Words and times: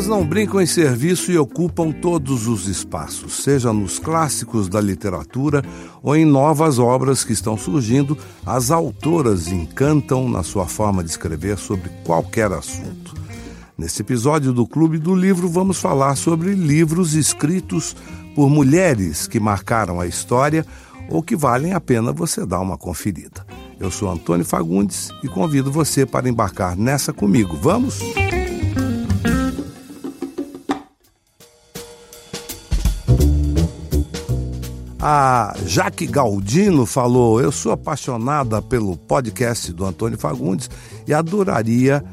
Elas 0.00 0.08
não 0.08 0.24
brincam 0.24 0.62
em 0.62 0.66
serviço 0.66 1.30
e 1.30 1.36
ocupam 1.36 1.92
todos 1.92 2.46
os 2.46 2.66
espaços, 2.68 3.42
seja 3.44 3.70
nos 3.70 3.98
clássicos 3.98 4.66
da 4.66 4.80
literatura 4.80 5.62
ou 6.02 6.16
em 6.16 6.24
novas 6.24 6.78
obras 6.78 7.22
que 7.22 7.34
estão 7.34 7.54
surgindo, 7.54 8.16
as 8.46 8.70
autoras 8.70 9.48
encantam 9.48 10.26
na 10.26 10.42
sua 10.42 10.66
forma 10.66 11.04
de 11.04 11.10
escrever 11.10 11.58
sobre 11.58 11.90
qualquer 12.02 12.50
assunto. 12.50 13.14
Nesse 13.76 14.00
episódio 14.00 14.54
do 14.54 14.66
Clube 14.66 14.96
do 14.96 15.14
Livro, 15.14 15.50
vamos 15.50 15.78
falar 15.78 16.16
sobre 16.16 16.54
livros 16.54 17.12
escritos 17.12 17.94
por 18.34 18.48
mulheres 18.48 19.26
que 19.26 19.38
marcaram 19.38 20.00
a 20.00 20.06
história 20.06 20.64
ou 21.10 21.22
que 21.22 21.36
valem 21.36 21.74
a 21.74 21.80
pena 21.80 22.10
você 22.10 22.46
dar 22.46 22.60
uma 22.60 22.78
conferida. 22.78 23.44
Eu 23.78 23.90
sou 23.90 24.10
Antônio 24.10 24.46
Fagundes 24.46 25.10
e 25.22 25.28
convido 25.28 25.70
você 25.70 26.06
para 26.06 26.26
embarcar 26.26 26.74
nessa 26.74 27.12
comigo. 27.12 27.54
Vamos? 27.60 28.00
A 35.02 35.54
Jaque 35.64 36.06
Galdino 36.06 36.84
falou: 36.84 37.40
Eu 37.40 37.50
sou 37.50 37.72
apaixonada 37.72 38.60
pelo 38.60 38.98
podcast 38.98 39.72
do 39.72 39.86
Antônio 39.86 40.18
Fagundes 40.18 40.68
e 41.08 41.14
adoraria 41.14 42.04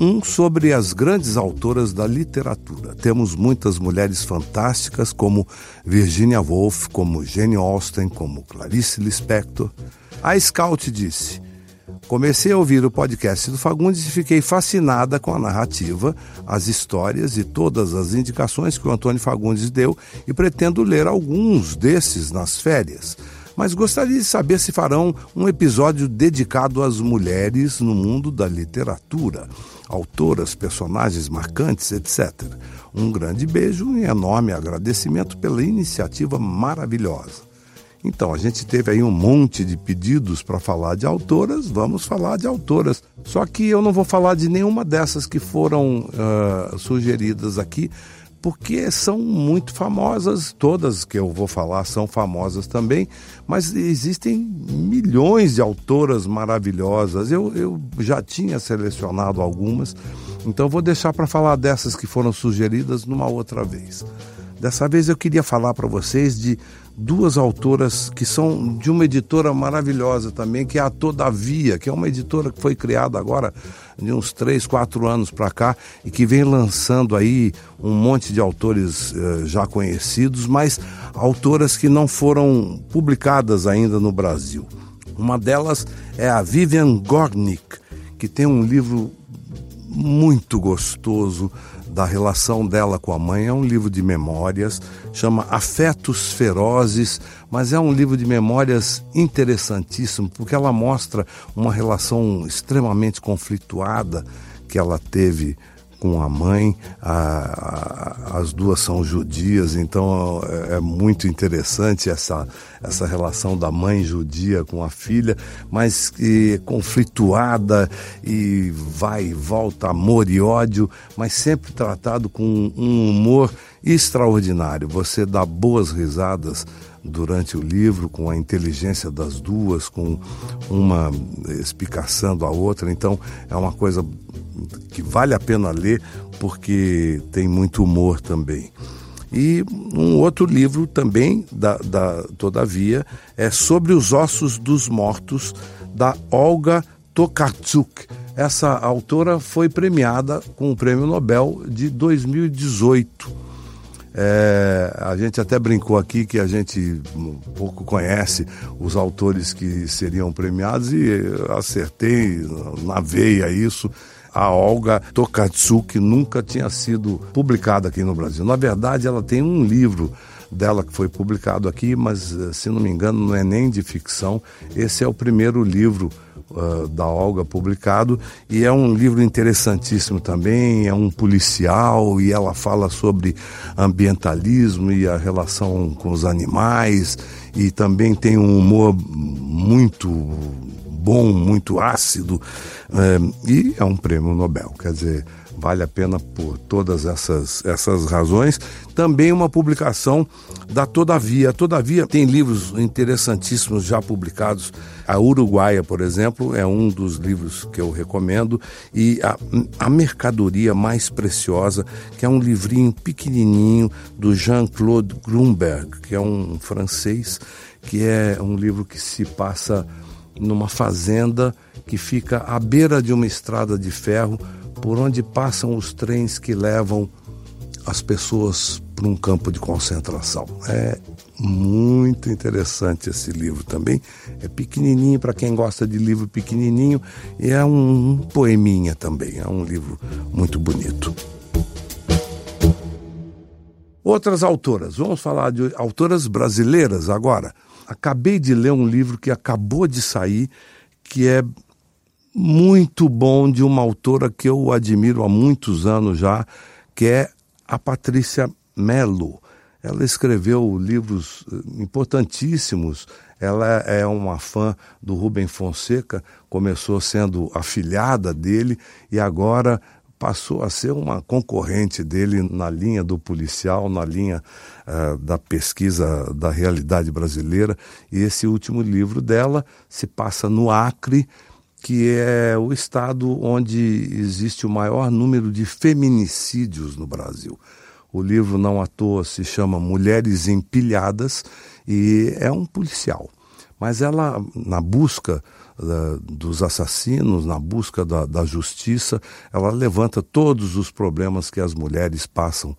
um 0.00 0.20
sobre 0.24 0.72
as 0.72 0.92
grandes 0.92 1.36
autoras 1.36 1.92
da 1.92 2.04
literatura. 2.04 2.96
Temos 2.96 3.36
muitas 3.36 3.78
mulheres 3.78 4.24
fantásticas, 4.24 5.12
como 5.12 5.46
Virginia 5.84 6.40
Woolf, 6.40 6.88
como 6.88 7.24
Jane 7.24 7.54
Austen, 7.54 8.08
como 8.08 8.42
Clarice 8.42 9.00
Lispector. 9.00 9.70
A 10.20 10.38
Scout 10.38 10.90
disse: 10.90 11.40
Comecei 12.08 12.52
a 12.52 12.58
ouvir 12.58 12.84
o 12.84 12.90
podcast 12.90 13.50
do 13.50 13.56
Fagundes 13.56 14.06
e 14.06 14.10
fiquei 14.10 14.42
fascinada 14.42 15.18
com 15.18 15.34
a 15.34 15.38
narrativa, 15.38 16.14
as 16.46 16.66
histórias 16.66 17.38
e 17.38 17.44
todas 17.44 17.94
as 17.94 18.12
indicações 18.12 18.76
que 18.76 18.86
o 18.86 18.90
Antônio 18.90 19.20
Fagundes 19.20 19.70
deu 19.70 19.96
e 20.26 20.34
pretendo 20.34 20.82
ler 20.82 21.06
alguns 21.06 21.74
desses 21.74 22.30
nas 22.30 22.60
férias. 22.60 23.16
Mas 23.56 23.74
gostaria 23.74 24.18
de 24.18 24.24
saber 24.24 24.58
se 24.58 24.72
farão 24.72 25.14
um 25.36 25.48
episódio 25.48 26.08
dedicado 26.08 26.82
às 26.82 27.00
mulheres 27.00 27.80
no 27.80 27.94
mundo 27.94 28.30
da 28.30 28.48
literatura, 28.48 29.48
autoras, 29.88 30.54
personagens 30.54 31.28
marcantes, 31.28 31.92
etc. 31.92 32.44
Um 32.94 33.10
grande 33.12 33.46
beijo 33.46 33.96
e 33.96 34.04
enorme 34.04 34.52
agradecimento 34.52 35.36
pela 35.38 35.62
iniciativa 35.62 36.38
maravilhosa. 36.38 37.51
Então, 38.04 38.34
a 38.34 38.38
gente 38.38 38.66
teve 38.66 38.90
aí 38.90 39.02
um 39.02 39.10
monte 39.10 39.64
de 39.64 39.76
pedidos 39.76 40.42
para 40.42 40.58
falar 40.58 40.96
de 40.96 41.06
autoras, 41.06 41.68
vamos 41.68 42.04
falar 42.04 42.36
de 42.36 42.46
autoras. 42.46 43.02
Só 43.24 43.46
que 43.46 43.68
eu 43.68 43.80
não 43.80 43.92
vou 43.92 44.04
falar 44.04 44.34
de 44.34 44.48
nenhuma 44.48 44.84
dessas 44.84 45.24
que 45.24 45.38
foram 45.38 46.08
uh, 46.08 46.78
sugeridas 46.78 47.60
aqui, 47.60 47.88
porque 48.42 48.90
são 48.90 49.18
muito 49.18 49.72
famosas, 49.72 50.52
todas 50.52 51.04
que 51.04 51.16
eu 51.16 51.30
vou 51.30 51.46
falar 51.46 51.84
são 51.84 52.08
famosas 52.08 52.66
também, 52.66 53.06
mas 53.46 53.72
existem 53.72 54.36
milhões 54.36 55.54
de 55.54 55.60
autoras 55.60 56.26
maravilhosas. 56.26 57.30
Eu, 57.30 57.52
eu 57.54 57.80
já 58.00 58.20
tinha 58.20 58.58
selecionado 58.58 59.40
algumas, 59.40 59.94
então 60.44 60.68
vou 60.68 60.82
deixar 60.82 61.12
para 61.12 61.28
falar 61.28 61.54
dessas 61.54 61.94
que 61.94 62.06
foram 62.06 62.32
sugeridas 62.32 63.04
numa 63.04 63.28
outra 63.28 63.62
vez. 63.62 64.04
Dessa 64.62 64.86
vez 64.86 65.08
eu 65.08 65.16
queria 65.16 65.42
falar 65.42 65.74
para 65.74 65.88
vocês 65.88 66.40
de 66.40 66.56
duas 66.96 67.36
autoras 67.36 68.08
que 68.10 68.24
são 68.24 68.78
de 68.78 68.92
uma 68.92 69.06
editora 69.06 69.52
maravilhosa 69.52 70.30
também, 70.30 70.64
que 70.64 70.78
é 70.78 70.80
a 70.80 70.88
Todavia, 70.88 71.80
que 71.80 71.88
é 71.88 71.92
uma 71.92 72.06
editora 72.06 72.52
que 72.52 72.60
foi 72.60 72.76
criada 72.76 73.18
agora 73.18 73.52
de 74.00 74.12
uns 74.12 74.32
três, 74.32 74.64
quatro 74.64 75.08
anos 75.08 75.32
para 75.32 75.50
cá 75.50 75.76
e 76.04 76.12
que 76.12 76.24
vem 76.24 76.44
lançando 76.44 77.16
aí 77.16 77.50
um 77.82 77.92
monte 77.92 78.32
de 78.32 78.38
autores 78.38 79.12
eh, 79.16 79.46
já 79.46 79.66
conhecidos, 79.66 80.46
mas 80.46 80.78
autoras 81.12 81.76
que 81.76 81.88
não 81.88 82.06
foram 82.06 82.80
publicadas 82.92 83.66
ainda 83.66 83.98
no 83.98 84.12
Brasil. 84.12 84.64
Uma 85.18 85.40
delas 85.40 85.84
é 86.16 86.30
a 86.30 86.40
Vivian 86.40 86.98
Gornick, 86.98 87.78
que 88.16 88.28
tem 88.28 88.46
um 88.46 88.62
livro 88.62 89.10
muito 89.88 90.60
gostoso 90.60 91.50
da 91.92 92.06
relação 92.06 92.66
dela 92.66 92.98
com 92.98 93.12
a 93.12 93.18
mãe. 93.18 93.46
É 93.46 93.52
um 93.52 93.62
livro 93.62 93.90
de 93.90 94.02
memórias, 94.02 94.80
chama 95.12 95.46
Afetos 95.50 96.32
Ferozes, 96.32 97.20
mas 97.50 97.72
é 97.72 97.78
um 97.78 97.92
livro 97.92 98.16
de 98.16 98.24
memórias 98.24 99.04
interessantíssimo, 99.14 100.30
porque 100.30 100.54
ela 100.54 100.72
mostra 100.72 101.26
uma 101.54 101.72
relação 101.72 102.46
extremamente 102.46 103.20
conflituada 103.20 104.24
que 104.68 104.78
ela 104.78 104.98
teve 104.98 105.56
com 106.02 106.20
a 106.20 106.28
mãe, 106.28 106.76
a, 107.00 108.32
a, 108.32 108.38
as 108.40 108.52
duas 108.52 108.80
são 108.80 109.04
judias, 109.04 109.76
então 109.76 110.42
é, 110.48 110.74
é, 110.74 110.80
muito 110.80 111.28
interessante 111.28 112.10
essa, 112.10 112.44
essa 112.82 113.06
relação 113.06 113.56
da 113.56 113.70
mãe 113.70 114.02
judia 114.02 114.64
com 114.64 114.82
a 114.82 114.90
filha, 114.90 115.36
mas 115.70 116.10
que 116.10 116.60
conflituada 116.64 117.88
e 118.24 118.72
vai 118.74 119.26
e 119.26 119.32
volta, 119.32 119.90
amor 119.90 120.28
e 120.28 120.40
ódio, 120.40 120.90
mas 121.16 121.34
sempre 121.34 121.72
tratado 121.72 122.28
com 122.28 122.72
um 122.76 123.10
humor 123.10 123.52
extraordinário. 123.84 124.88
Você 124.88 125.24
dá 125.24 125.46
boas 125.46 125.92
risadas 125.92 126.66
durante 127.04 127.56
o 127.56 127.60
livro, 127.60 128.08
com 128.08 128.30
a 128.30 128.36
inteligência 128.36 129.10
das 129.10 129.40
duas, 129.40 129.88
com 129.88 130.18
uma 130.70 131.10
explicação 131.48 132.38
a 132.42 132.50
outra. 132.50 132.90
Então 132.90 133.18
é 133.48 133.56
uma 133.56 133.72
coisa 133.72 134.04
que 134.90 135.02
vale 135.02 135.34
a 135.34 135.40
pena 135.40 135.70
ler 135.70 136.00
porque 136.38 137.20
tem 137.30 137.48
muito 137.48 137.82
humor 137.82 138.20
também. 138.20 138.70
E 139.32 139.64
um 139.94 140.18
outro 140.18 140.44
livro 140.44 140.86
também, 140.86 141.46
da, 141.50 141.78
da, 141.78 142.22
todavia, 142.36 143.06
é 143.36 143.50
Sobre 143.50 143.94
os 143.94 144.12
Ossos 144.12 144.58
dos 144.58 144.88
Mortos, 144.88 145.54
da 145.94 146.14
Olga 146.30 146.84
Tokarczuk. 147.14 148.06
Essa 148.36 148.76
autora 148.76 149.40
foi 149.40 149.68
premiada 149.68 150.42
com 150.56 150.70
o 150.70 150.76
Prêmio 150.76 151.06
Nobel 151.06 151.62
de 151.66 151.88
2018. 151.88 153.41
É, 154.14 154.94
a 154.98 155.16
gente 155.16 155.40
até 155.40 155.58
brincou 155.58 155.96
aqui 155.96 156.26
que 156.26 156.38
a 156.38 156.46
gente 156.46 157.00
pouco 157.56 157.82
conhece 157.84 158.46
os 158.78 158.94
autores 158.94 159.52
que 159.52 159.88
seriam 159.88 160.30
premiados 160.32 160.92
e 160.92 161.22
acertei 161.56 162.46
na 162.84 163.00
veia 163.00 163.48
isso 163.48 163.90
a 164.34 164.50
Olga 164.50 165.00
Tokarczuk 165.12 165.98
nunca 165.98 166.42
tinha 166.42 166.68
sido 166.70 167.20
publicada 167.32 167.88
aqui 167.88 168.02
no 168.02 168.14
Brasil. 168.14 168.44
Na 168.44 168.56
verdade, 168.56 169.06
ela 169.06 169.22
tem 169.22 169.42
um 169.42 169.62
livro 169.64 170.12
dela 170.52 170.84
que 170.84 170.92
foi 170.92 171.08
publicado 171.08 171.68
aqui, 171.68 171.96
mas 171.96 172.32
eh, 172.32 172.52
se 172.52 172.68
não 172.68 172.80
me 172.80 172.90
engano 172.90 173.26
não 173.26 173.34
é 173.34 173.42
nem 173.42 173.70
de 173.70 173.82
ficção. 173.82 174.42
Esse 174.76 175.02
é 175.02 175.08
o 175.08 175.14
primeiro 175.14 175.64
livro 175.64 176.10
uh, 176.50 176.86
da 176.88 177.06
Olga 177.06 177.44
publicado 177.44 178.20
e 178.48 178.64
é 178.64 178.70
um 178.70 178.94
livro 178.94 179.22
interessantíssimo 179.22 180.20
também. 180.20 180.86
É 180.86 180.94
um 180.94 181.10
policial 181.10 182.20
e 182.20 182.32
ela 182.32 182.54
fala 182.54 182.88
sobre 182.90 183.34
ambientalismo 183.76 184.92
e 184.92 185.08
a 185.08 185.16
relação 185.16 185.90
com 185.90 186.10
os 186.10 186.24
animais 186.24 187.16
e 187.56 187.70
também 187.70 188.14
tem 188.14 188.36
um 188.36 188.58
humor 188.58 188.94
muito 188.94 190.08
bom, 191.02 191.32
muito 191.32 191.80
ácido, 191.80 192.40
é, 192.92 193.50
e 193.50 193.74
é 193.76 193.84
um 193.84 193.96
prêmio 193.96 194.34
Nobel. 194.34 194.72
Quer 194.78 194.92
dizer, 194.92 195.24
vale 195.58 195.82
a 195.82 195.88
pena 195.88 196.18
por 196.18 196.56
todas 196.58 197.06
essas, 197.06 197.64
essas 197.64 198.06
razões. 198.06 198.58
Também 198.94 199.32
uma 199.32 199.48
publicação 199.48 200.26
da 200.70 200.86
Todavia. 200.86 201.52
Todavia 201.52 202.06
tem 202.06 202.24
livros 202.24 202.72
interessantíssimos 202.76 203.84
já 203.84 204.00
publicados. 204.00 204.72
A 205.06 205.18
Uruguaia, 205.18 205.82
por 205.82 206.00
exemplo, 206.00 206.54
é 206.54 206.64
um 206.64 206.88
dos 206.88 207.16
livros 207.16 207.68
que 207.72 207.80
eu 207.80 207.90
recomendo. 207.90 208.60
E 208.94 209.20
a, 209.22 209.36
a 209.78 209.90
Mercadoria 209.90 210.74
Mais 210.74 211.08
Preciosa, 211.08 211.84
que 212.18 212.24
é 212.24 212.28
um 212.28 212.38
livrinho 212.38 212.92
pequenininho 212.92 213.90
do 214.18 214.34
Jean-Claude 214.34 215.14
Grunberg, 215.24 216.00
que 216.00 216.14
é 216.14 216.20
um 216.20 216.58
francês, 216.60 217.40
que 217.82 218.02
é 218.02 218.38
um 218.40 218.56
livro 218.56 218.84
que 218.84 219.00
se 219.00 219.24
passa 219.24 219.86
numa 220.38 220.68
fazenda 220.68 221.54
que 221.86 221.96
fica 221.96 222.38
à 222.38 222.58
beira 222.58 223.02
de 223.02 223.12
uma 223.12 223.26
estrada 223.26 223.78
de 223.78 223.90
ferro 223.90 224.38
por 224.80 224.98
onde 224.98 225.22
passam 225.22 225.76
os 225.76 225.92
trens 225.92 226.38
que 226.38 226.54
levam 226.54 227.08
as 227.86 228.00
pessoas 228.00 228.82
para 228.94 229.08
um 229.08 229.16
campo 229.16 229.50
de 229.50 229.58
concentração. 229.58 230.46
É 230.68 230.98
muito 231.38 232.30
interessante 232.30 233.10
esse 233.10 233.30
livro 233.30 233.64
também. 233.64 234.00
É 234.40 234.48
pequenininho 234.48 235.18
para 235.18 235.34
quem 235.34 235.54
gosta 235.54 235.86
de 235.86 235.98
livro 235.98 236.28
pequenininho 236.28 237.00
e 237.38 237.50
é 237.50 237.64
um, 237.64 238.18
poeminha 238.32 238.94
também. 238.94 239.38
É 239.38 239.48
um 239.48 239.64
livro 239.64 239.98
muito 240.32 240.58
bonito. 240.58 241.14
Outras 244.04 244.42
autoras, 244.42 244.96
vamos 244.96 245.20
falar 245.20 245.50
de 245.52 245.72
autoras 245.76 246.26
brasileiras 246.26 247.08
agora. 247.08 247.54
Acabei 247.92 248.38
de 248.38 248.54
ler 248.54 248.72
um 248.72 248.86
livro 248.86 249.18
que 249.18 249.30
acabou 249.30 249.86
de 249.86 250.00
sair, 250.00 250.48
que 251.04 251.28
é 251.28 251.42
muito 252.34 253.06
bom, 253.06 253.50
de 253.50 253.62
uma 253.62 253.82
autora 253.82 254.30
que 254.30 254.48
eu 254.48 254.72
admiro 254.72 255.22
há 255.22 255.28
muitos 255.28 255.86
anos 255.86 256.18
já, 256.18 256.46
que 256.94 257.06
é 257.06 257.30
a 257.68 257.78
Patrícia 257.78 258.50
Mello. 258.74 259.40
Ela 259.82 260.04
escreveu 260.04 260.78
livros 260.78 261.44
eh, 261.52 261.82
importantíssimos. 261.82 263.06
Ela 263.38 263.66
é 263.80 264.06
uma 264.06 264.38
fã 264.38 264.74
do 265.02 265.14
Rubem 265.14 265.46
Fonseca, 265.46 266.24
começou 266.48 267.00
sendo 267.00 267.50
afilhada 267.54 268.32
dele 268.32 268.78
e 269.10 269.20
agora 269.20 269.80
passou 270.22 270.62
a 270.62 270.70
ser 270.70 270.92
uma 270.92 271.20
concorrente 271.20 272.04
dele 272.04 272.48
na 272.48 272.70
linha 272.70 273.02
do 273.02 273.18
policial, 273.18 273.88
na 273.88 274.04
linha 274.04 274.40
uh, 274.86 275.18
da 275.18 275.36
pesquisa 275.36 276.32
da 276.32 276.48
realidade 276.48 277.10
brasileira. 277.10 277.76
E 278.12 278.20
esse 278.20 278.46
último 278.46 278.80
livro 278.80 279.20
dela 279.20 279.64
se 279.88 280.06
passa 280.06 280.48
no 280.48 280.70
Acre, 280.70 281.28
que 281.82 282.14
é 282.16 282.56
o 282.56 282.72
estado 282.72 283.44
onde 283.44 283.80
existe 284.12 284.64
o 284.64 284.70
maior 284.70 285.10
número 285.10 285.50
de 285.50 285.64
feminicídios 285.64 286.96
no 286.96 287.04
Brasil. 287.04 287.58
O 288.12 288.22
livro, 288.22 288.56
não 288.56 288.80
à 288.80 288.86
toa, 288.86 289.24
se 289.24 289.44
chama 289.44 289.80
Mulheres 289.80 290.46
Empilhadas 290.46 291.44
e 291.84 292.32
é 292.38 292.52
um 292.52 292.64
policial. 292.64 293.28
Mas 293.82 294.00
ela, 294.00 294.40
na 294.54 294.80
busca 294.80 295.42
uh, 295.76 296.16
dos 296.20 296.62
assassinos, 296.62 297.44
na 297.44 297.58
busca 297.58 298.04
da, 298.04 298.24
da, 298.24 298.44
justiça, 298.44 299.20
ela 299.52 299.72
levanta 299.72 300.22
todos 300.22 300.76
os 300.76 300.88
problemas 300.88 301.50
que 301.50 301.60
as 301.60 301.74
mulheres 301.74 302.24
passam 302.24 302.70
uh, 302.70 302.76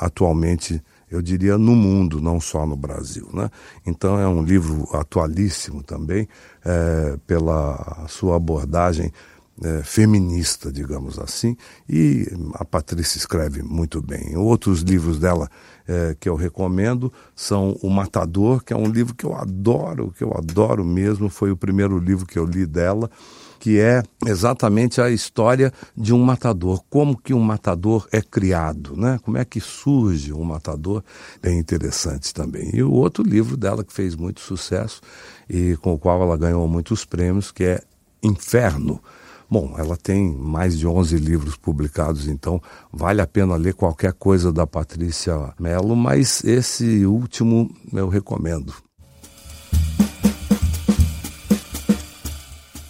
atualmente 0.00 0.82
eu 1.10 1.20
diria, 1.20 1.58
no 1.58 1.76
mundo, 1.76 2.22
não 2.22 2.40
só 2.40 2.66
no 2.66 2.74
Brasil. 2.74 3.28
Né? 3.34 3.50
Então 3.84 4.18
é 4.18 4.26
um 4.26 4.42
livro 4.42 4.88
atualíssimo 4.96 5.82
também, 5.82 6.26
é, 6.64 7.18
pela 7.26 8.06
sua 8.08 8.36
abordagem 8.36 9.12
é, 9.62 9.82
feminista, 9.82 10.72
digamos 10.72 11.18
assim, 11.18 11.56
e 11.88 12.26
a 12.54 12.64
Patrícia 12.64 13.18
escreve 13.18 13.62
muito 13.62 14.00
bem. 14.00 14.36
Outros 14.36 14.80
livros 14.80 15.18
dela 15.18 15.48
é, 15.86 16.16
que 16.18 16.28
eu 16.28 16.36
recomendo 16.36 17.12
são 17.34 17.76
O 17.82 17.90
Matador, 17.90 18.62
que 18.64 18.72
é 18.72 18.76
um 18.76 18.86
livro 18.86 19.14
que 19.14 19.26
eu 19.26 19.34
adoro, 19.34 20.12
que 20.16 20.24
eu 20.24 20.32
adoro 20.36 20.84
mesmo, 20.84 21.28
foi 21.28 21.50
o 21.50 21.56
primeiro 21.56 21.98
livro 21.98 22.26
que 22.26 22.38
eu 22.38 22.46
li 22.46 22.66
dela 22.66 23.10
que 23.62 23.78
é 23.78 24.02
exatamente 24.26 25.00
a 25.00 25.08
história 25.08 25.72
de 25.96 26.12
um 26.12 26.18
matador, 26.18 26.82
como 26.90 27.16
que 27.16 27.32
um 27.32 27.38
matador 27.38 28.08
é 28.10 28.20
criado, 28.20 28.96
né? 28.96 29.20
Como 29.22 29.38
é 29.38 29.44
que 29.44 29.60
surge 29.60 30.32
um 30.32 30.42
matador, 30.42 31.00
bem 31.40 31.60
interessante 31.60 32.34
também. 32.34 32.72
E 32.74 32.82
o 32.82 32.90
outro 32.90 33.22
livro 33.22 33.56
dela 33.56 33.84
que 33.84 33.92
fez 33.92 34.16
muito 34.16 34.40
sucesso 34.40 35.00
e 35.48 35.76
com 35.76 35.94
o 35.94 35.98
qual 35.98 36.20
ela 36.22 36.36
ganhou 36.36 36.66
muitos 36.66 37.04
prêmios, 37.04 37.52
que 37.52 37.62
é 37.62 37.82
Inferno. 38.20 39.00
Bom, 39.52 39.74
ela 39.76 39.98
tem 39.98 40.34
mais 40.34 40.78
de 40.78 40.86
11 40.86 41.14
livros 41.18 41.56
publicados, 41.56 42.26
então 42.26 42.58
vale 42.90 43.20
a 43.20 43.26
pena 43.26 43.54
ler 43.54 43.74
qualquer 43.74 44.14
coisa 44.14 44.50
da 44.50 44.66
Patrícia 44.66 45.52
Mello, 45.60 45.94
mas 45.94 46.42
esse 46.42 47.04
último 47.04 47.70
eu 47.92 48.08
recomendo. 48.08 48.72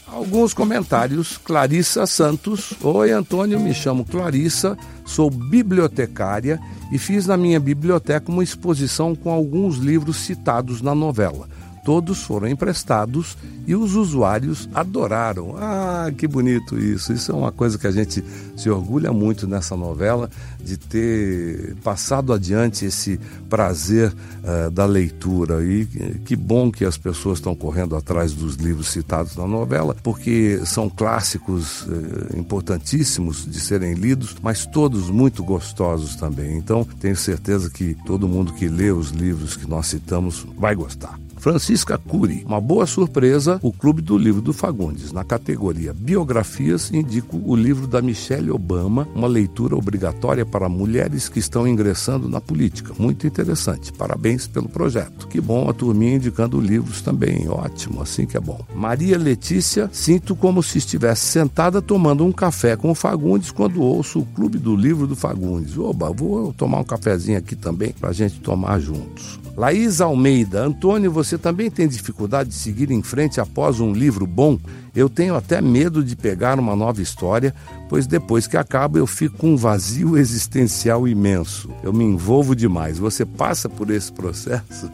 Alguns 0.07 0.55
comentários. 0.55 1.37
Clarissa 1.37 2.07
Santos. 2.07 2.75
Oi, 2.81 3.11
Antônio, 3.11 3.59
me 3.59 3.75
chamo 3.75 4.05
Clarissa, 4.05 4.79
sou 5.05 5.29
bibliotecária 5.31 6.61
e 6.93 6.99
fiz 6.99 7.27
na 7.27 7.37
minha 7.37 7.59
biblioteca 7.59 8.31
uma 8.31 8.45
exposição 8.45 9.17
com 9.17 9.33
alguns 9.33 9.79
livros 9.79 10.19
citados 10.19 10.81
na 10.81 10.95
novela. 10.95 11.49
Todos 11.85 12.23
foram 12.23 12.47
emprestados 12.47 13.37
e 13.67 13.75
os 13.75 13.97
usuários 13.97 14.69
adoraram. 14.73 15.57
Ah, 15.59 16.13
que 16.17 16.29
bonito 16.29 16.79
isso! 16.79 17.13
Isso 17.13 17.33
é 17.33 17.35
uma 17.35 17.51
coisa 17.51 17.77
que 17.77 17.87
a 17.87 17.91
gente 17.91 18.25
se 18.57 18.71
orgulha 18.71 19.13
muito 19.13 19.49
nessa 19.49 19.77
novela, 19.77 20.31
de 20.63 20.77
ter 20.77 21.75
passado 21.83 22.33
adiante 22.33 22.85
esse 22.85 23.19
prazer 23.51 24.13
uh, 24.13 24.71
da 24.71 24.85
leitura. 24.85 25.65
E 25.65 25.87
que 26.25 26.37
bom 26.37 26.71
que 26.71 26.85
as 26.85 26.97
pessoas 26.97 27.39
estão 27.39 27.55
correndo 27.55 27.97
atrás 27.97 28.33
dos 28.33 28.55
livros 28.55 28.89
citados 28.89 29.37
na 29.37 29.47
novela, 29.47 29.97
porque 30.03 30.61
são 30.65 30.89
clássicos 30.89 31.83
uh, 31.83 32.39
importantíssimos 32.39 33.45
de 33.45 33.59
serem 33.59 33.95
lidos, 33.95 34.37
mas 34.41 34.65
todos 34.67 35.11
muito 35.11 35.43
gostosos 35.43 36.15
também. 36.15 36.57
Então, 36.57 36.87
tenho 37.01 37.17
certeza 37.17 37.69
que 37.69 37.97
todo 38.07 38.29
mundo 38.29 38.53
que 38.53 38.69
lê 38.69 38.93
os 38.93 39.11
livros 39.11 39.57
que 39.57 39.69
nós 39.69 39.87
citamos 39.87 40.47
vai 40.57 40.77
gostar. 40.77 41.19
Francisca 41.43 41.99
Cury. 41.99 42.45
Uma 42.47 42.61
boa 42.61 42.87
surpresa, 42.87 43.59
o 43.63 43.73
Clube 43.73 44.01
do 44.01 44.17
Livro 44.17 44.41
do 44.41 44.53
Fagundes. 44.53 45.11
Na 45.11 45.25
categoria 45.25 45.93
Biografias, 45.93 46.93
indico 46.93 47.37
o 47.45 47.57
livro 47.57 47.89
da 47.89 48.01
Michelle 48.01 48.53
Obama, 48.53 49.09
uma 49.13 49.27
leitura 49.27 49.75
obrigatória 49.75 50.47
para 50.47 50.69
mulheres 50.69 51.29
que 51.29 51.41
estão 51.41 51.67
ingressando 51.67 52.29
na 52.29 52.41
política. 52.41 52.95
Muito 52.97 53.27
interessante. 53.27 53.93
Parabéns 53.93 54.47
pelo 54.47 54.69
projeto. 54.69 55.27
Que 55.27 55.41
bom 55.41 55.69
a 55.69 55.73
turminha 55.73 56.15
indicando 56.15 56.61
livros 56.61 57.03
também. 57.03 57.49
Ótimo, 57.49 58.01
assim 58.01 58.25
que 58.25 58.37
é 58.37 58.41
bom. 58.41 58.65
Maria 58.73 59.19
Letícia, 59.19 59.91
sinto 59.93 60.37
como 60.37 60.63
se 60.63 60.79
estivesse 60.79 61.27
sentada 61.27 61.83
tomando 61.83 62.25
um 62.25 62.31
café 62.31 62.77
com 62.77 62.93
o 62.93 62.95
Fagundes 62.95 63.51
quando 63.51 63.83
ouço 63.83 64.21
o 64.21 64.27
Clube 64.27 64.59
do 64.59 64.77
Livro 64.77 65.09
do 65.09 65.17
Fagundes. 65.17 65.77
Oba, 65.77 66.13
vou 66.13 66.53
tomar 66.53 66.79
um 66.79 66.85
cafezinho 66.85 67.39
aqui 67.39 67.57
também 67.57 67.93
para 67.93 68.11
a 68.11 68.13
gente 68.13 68.39
tomar 68.39 68.79
juntos. 68.79 69.43
Laís 69.57 70.01
Almeida, 70.01 70.65
Antônio, 70.65 71.13
você 71.33 71.39
também 71.39 71.71
tem 71.71 71.89
dificuldade 71.89 72.51
de 72.51 72.55
seguir 72.55 72.91
em 72.91 73.03
frente 73.03 73.41
após 73.41 73.81
um 73.81 73.91
livro 73.95 74.27
bom? 74.27 74.59
Eu 74.95 75.09
tenho 75.09 75.35
até 75.35 75.63
medo 75.63 76.05
de 76.05 76.15
pegar 76.15 76.59
uma 76.59 76.77
nova 76.77 77.01
história, 77.01 77.55
pois 77.89 78.07
depois 78.07 78.47
que 78.47 78.55
acaba 78.55 78.99
eu 78.99 79.07
fico 79.07 79.39
com 79.39 79.55
um 79.55 79.57
vazio 79.57 80.17
existencial 80.19 81.09
imenso. 81.09 81.71
Eu 81.83 81.91
me 81.91 82.05
envolvo 82.05 82.55
demais. 82.55 82.99
Você 82.99 83.25
passa 83.25 83.67
por 83.67 83.91
esse 83.91 84.13
processo? 84.13 84.91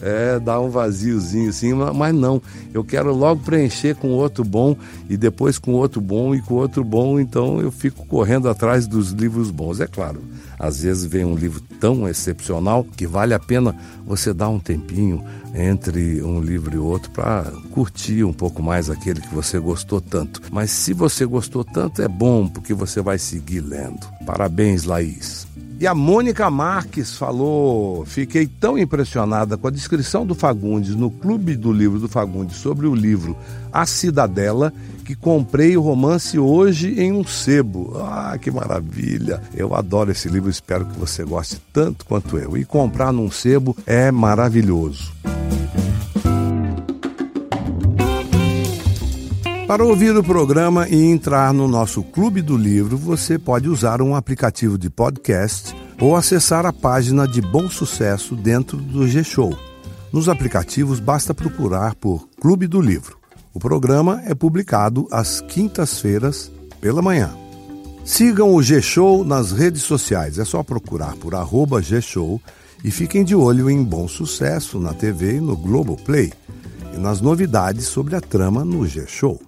É, 0.00 0.38
dá 0.38 0.60
um 0.60 0.70
vaziozinho 0.70 1.50
assim, 1.50 1.72
mas 1.72 2.14
não. 2.14 2.40
Eu 2.72 2.84
quero 2.84 3.14
logo 3.14 3.42
preencher 3.42 3.96
com 3.96 4.08
outro 4.10 4.44
bom 4.44 4.76
e 5.08 5.16
depois 5.16 5.58
com 5.58 5.72
outro 5.72 6.00
bom 6.00 6.34
e 6.34 6.40
com 6.40 6.54
outro 6.54 6.84
bom, 6.84 7.18
então 7.18 7.60
eu 7.60 7.70
fico 7.70 8.06
correndo 8.06 8.48
atrás 8.48 8.86
dos 8.86 9.10
livros 9.10 9.50
bons. 9.50 9.80
É 9.80 9.86
claro, 9.86 10.22
às 10.58 10.82
vezes 10.82 11.04
vem 11.04 11.24
um 11.24 11.34
livro 11.34 11.60
tão 11.80 12.08
excepcional 12.08 12.84
que 12.96 13.06
vale 13.06 13.34
a 13.34 13.38
pena 13.38 13.74
você 14.06 14.32
dar 14.32 14.48
um 14.48 14.60
tempinho 14.60 15.24
entre 15.54 16.22
um 16.22 16.40
livro 16.40 16.74
e 16.74 16.78
outro 16.78 17.10
para 17.10 17.44
curtir 17.72 18.22
um 18.22 18.32
pouco 18.32 18.62
mais 18.62 18.88
aquele 18.88 19.20
que 19.20 19.34
você 19.34 19.58
gostou 19.58 20.00
tanto. 20.00 20.42
Mas 20.52 20.70
se 20.70 20.92
você 20.92 21.24
gostou 21.24 21.64
tanto, 21.64 22.02
é 22.02 22.08
bom 22.08 22.46
porque 22.46 22.74
você 22.74 23.00
vai 23.00 23.18
seguir 23.18 23.60
lendo. 23.60 24.06
Parabéns, 24.24 24.84
Laís. 24.84 25.47
E 25.80 25.86
a 25.86 25.94
Mônica 25.94 26.50
Marques 26.50 27.16
falou: 27.16 28.04
Fiquei 28.04 28.46
tão 28.46 28.76
impressionada 28.76 29.56
com 29.56 29.68
a 29.68 29.70
descrição 29.70 30.26
do 30.26 30.34
Fagundes 30.34 30.96
no 30.96 31.10
Clube 31.10 31.54
do 31.54 31.72
Livro 31.72 32.00
do 32.00 32.08
Fagundes 32.08 32.56
sobre 32.56 32.86
o 32.86 32.94
livro 32.94 33.36
A 33.72 33.86
Cidadela 33.86 34.72
que 35.04 35.14
comprei 35.14 35.74
o 35.74 35.80
romance 35.80 36.38
hoje 36.38 37.00
em 37.00 37.12
um 37.12 37.24
sebo. 37.24 37.96
Ah, 37.96 38.36
que 38.38 38.50
maravilha! 38.50 39.40
Eu 39.54 39.74
adoro 39.74 40.10
esse 40.10 40.28
livro, 40.28 40.50
espero 40.50 40.84
que 40.84 40.98
você 40.98 41.24
goste 41.24 41.62
tanto 41.72 42.04
quanto 42.04 42.36
eu. 42.36 42.58
E 42.58 42.64
comprar 42.64 43.10
num 43.10 43.30
sebo 43.30 43.74
é 43.86 44.10
maravilhoso. 44.10 45.10
Para 49.68 49.84
ouvir 49.84 50.16
o 50.16 50.24
programa 50.24 50.88
e 50.88 50.96
entrar 50.96 51.52
no 51.52 51.68
nosso 51.68 52.02
Clube 52.02 52.40
do 52.40 52.56
Livro, 52.56 52.96
você 52.96 53.38
pode 53.38 53.68
usar 53.68 54.00
um 54.00 54.16
aplicativo 54.16 54.78
de 54.78 54.88
podcast 54.88 55.76
ou 56.00 56.16
acessar 56.16 56.64
a 56.64 56.72
página 56.72 57.28
de 57.28 57.42
Bom 57.42 57.68
Sucesso 57.68 58.34
dentro 58.34 58.78
do 58.78 59.06
G-Show. 59.06 59.54
Nos 60.10 60.26
aplicativos 60.26 61.00
basta 61.00 61.34
procurar 61.34 61.94
por 61.96 62.26
Clube 62.40 62.66
do 62.66 62.80
Livro. 62.80 63.18
O 63.52 63.58
programa 63.58 64.22
é 64.24 64.34
publicado 64.34 65.06
às 65.12 65.42
quintas-feiras 65.42 66.50
pela 66.80 67.02
manhã. 67.02 67.36
Sigam 68.06 68.54
o 68.54 68.62
G-Show 68.62 69.22
nas 69.22 69.52
redes 69.52 69.82
sociais, 69.82 70.38
é 70.38 70.46
só 70.46 70.62
procurar 70.62 71.14
por 71.16 71.34
arroba 71.34 71.82
G-Show 71.82 72.40
e 72.82 72.90
fiquem 72.90 73.22
de 73.22 73.36
olho 73.36 73.68
em 73.68 73.84
Bom 73.84 74.08
Sucesso 74.08 74.80
na 74.80 74.94
TV 74.94 75.36
e 75.36 75.40
no 75.42 75.54
Globoplay 75.54 76.32
e 76.94 76.96
nas 76.96 77.20
novidades 77.20 77.84
sobre 77.84 78.16
a 78.16 78.20
trama 78.22 78.64
no 78.64 78.86
G-Show. 78.86 79.47